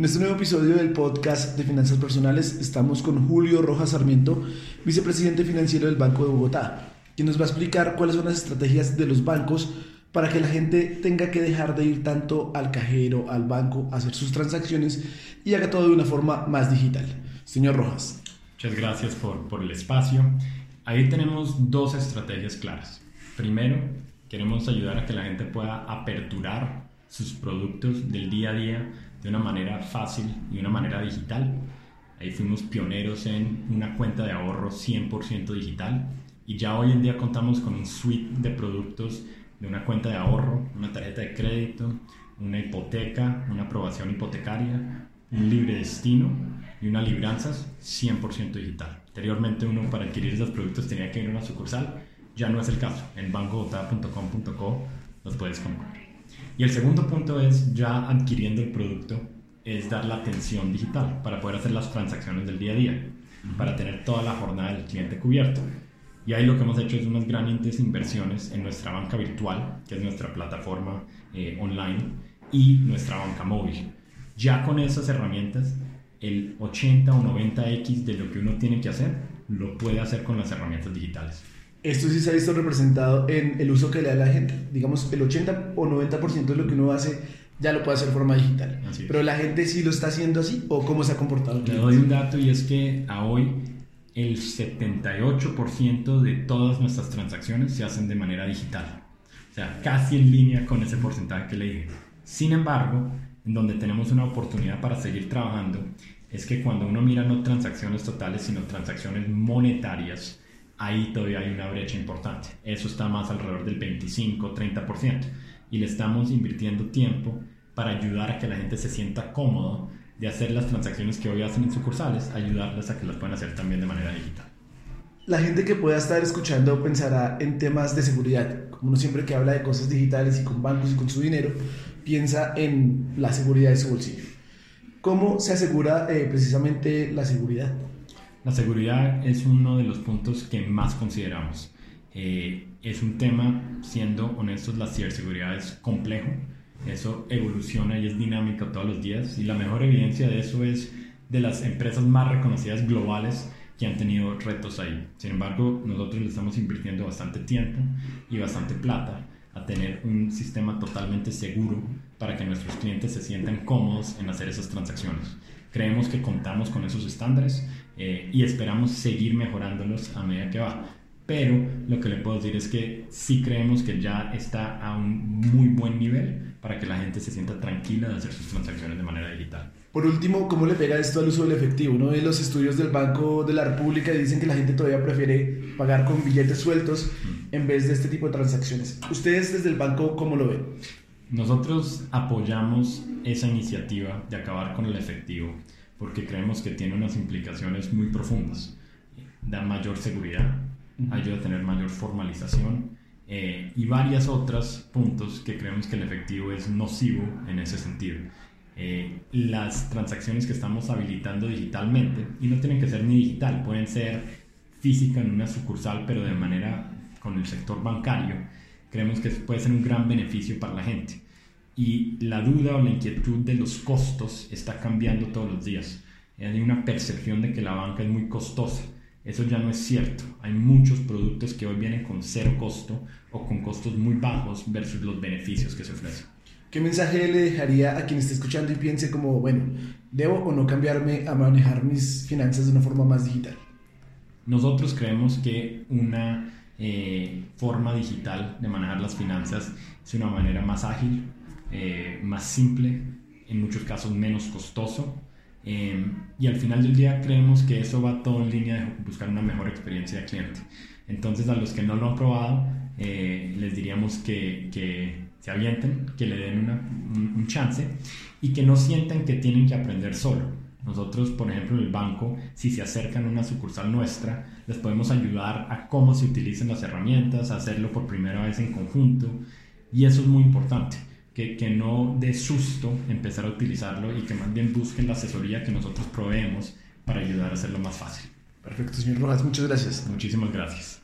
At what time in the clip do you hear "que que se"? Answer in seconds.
264.18-265.50